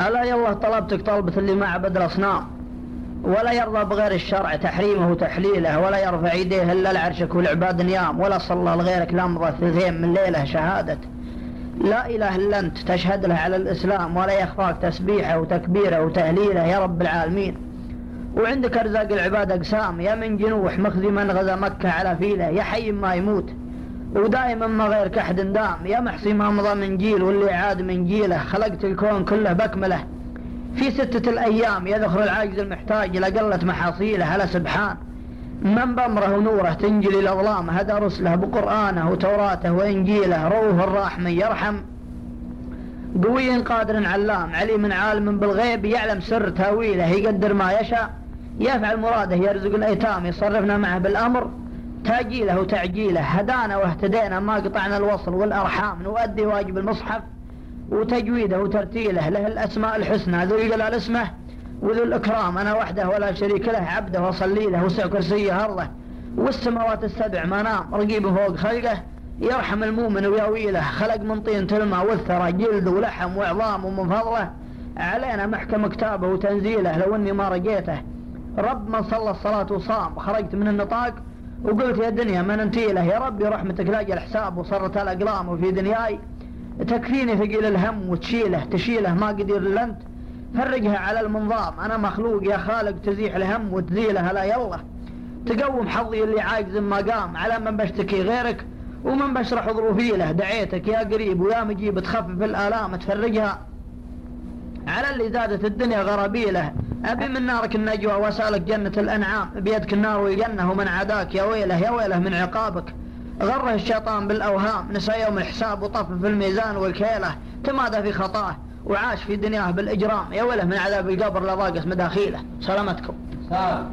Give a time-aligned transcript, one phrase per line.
[0.00, 2.44] ألا يالله طلبتك طلبة اللي ما عبد الأصنام
[3.22, 8.70] ولا يرضى بغير الشرع تحريمه وتحليله ولا يرفع يديه إلا لعرشك والعباد نيام ولا صلى
[8.70, 10.98] لغيرك لمضة ثلثين من ليلة شهادة.
[11.80, 17.02] لا إله إلا أنت تشهد له على الإسلام ولا يخفاك تسبيحه وتكبيره وتهليله يا رب
[17.02, 17.56] العالمين.
[18.36, 22.92] وعندك أرزاق العباد أقسام يا من جنوح مخزي من غزا مكة على فيله يا حي
[22.92, 23.50] ما يموت.
[24.14, 28.38] ودائما ما غيرك أحد دام يا محصي ما مضى من جيل واللي عاد من جيله.
[28.38, 30.04] خلقت الكون كله بكمله.
[30.76, 34.24] في ستة الأيام يذخر العاجز المحتاج لقلة محاصيله.
[34.24, 34.96] على سبحان.
[35.62, 40.48] من بأمره ونوره تنجلي الأظلام هدى رسله بقرآنه وتوراته وإنجيله.
[40.48, 41.76] روح الراحم يرحم.
[43.24, 44.54] قوي قادر علام.
[44.54, 45.84] عليم عالم بالغيب.
[45.84, 47.06] يعلم سر تأويله.
[47.06, 48.10] يقدر ما يشاء.
[48.60, 49.36] يفعل مراده.
[49.36, 50.26] يرزق الأيتام.
[50.26, 51.50] يصرفنا معه بالأمر.
[52.04, 57.22] تاجيله وتعجيله هدانا واهتدينا ما قطعنا الوصل والأرحام نؤدي واجب المصحف
[57.90, 61.30] وتجويده وترتيله له الأسماء الحسنى ذو الجلال اسمه
[61.82, 65.86] وذو الإكرام أنا وحده ولا شريك له عبده وصلي له وسع كرسيه أرضه
[66.36, 69.02] والسماوات السبع ما نام رقيب فوق خلقه
[69.40, 74.50] يرحم المؤمن ويأويله خلق من طين تلمى والثرى جلد ولحم وعظام ومن فضله
[74.96, 78.02] علينا محكم كتابه وتنزيله لو إني ما رجيته
[78.58, 81.14] رب من صلى الصلاة وصام خرجت من النطاق
[81.64, 86.18] وقلت يا دنيا ما ننتيله يا ربي رحمتك لاجل حساب وصرت الأقلام وفي دنياي.
[86.88, 89.98] تكفيني ثقيل الهم وتشيله تشيله ما قدير إلا أنت.
[90.54, 91.80] فرجها على المنظام.
[91.80, 94.32] أنا مخلوق يا خالق تزيح الهم وتزيله.
[94.32, 94.78] لا يلا.
[95.46, 97.36] تقوم حظي اللي عاجز ما قام.
[97.36, 98.66] على من بشتكي غيرك
[99.04, 100.32] ومن بشرح ظروفي له.
[100.32, 103.58] دعيتك يا قريب ويا مجيب تخفف الآلام تفرجها
[104.86, 106.72] على اللي زادت الدنيا غرابيله
[107.04, 109.50] أبي من نارك النجوى وسألك جنة الأنعام.
[109.54, 112.94] بيدك النار والجنة ومن عداك يا ويله يا ويله من عقابك.
[113.42, 117.34] غره الشيطان بالأوهام نسى يوم الحساب وطف في الميزان والكيلة.
[117.64, 120.32] تمادى في خطاه وعاش في دنياه بالإجرام.
[120.32, 122.44] يا ويله من عذاب القبر لضاقت مداخيله.
[122.60, 123.14] سلامتكم.
[123.48, 123.90] سلام.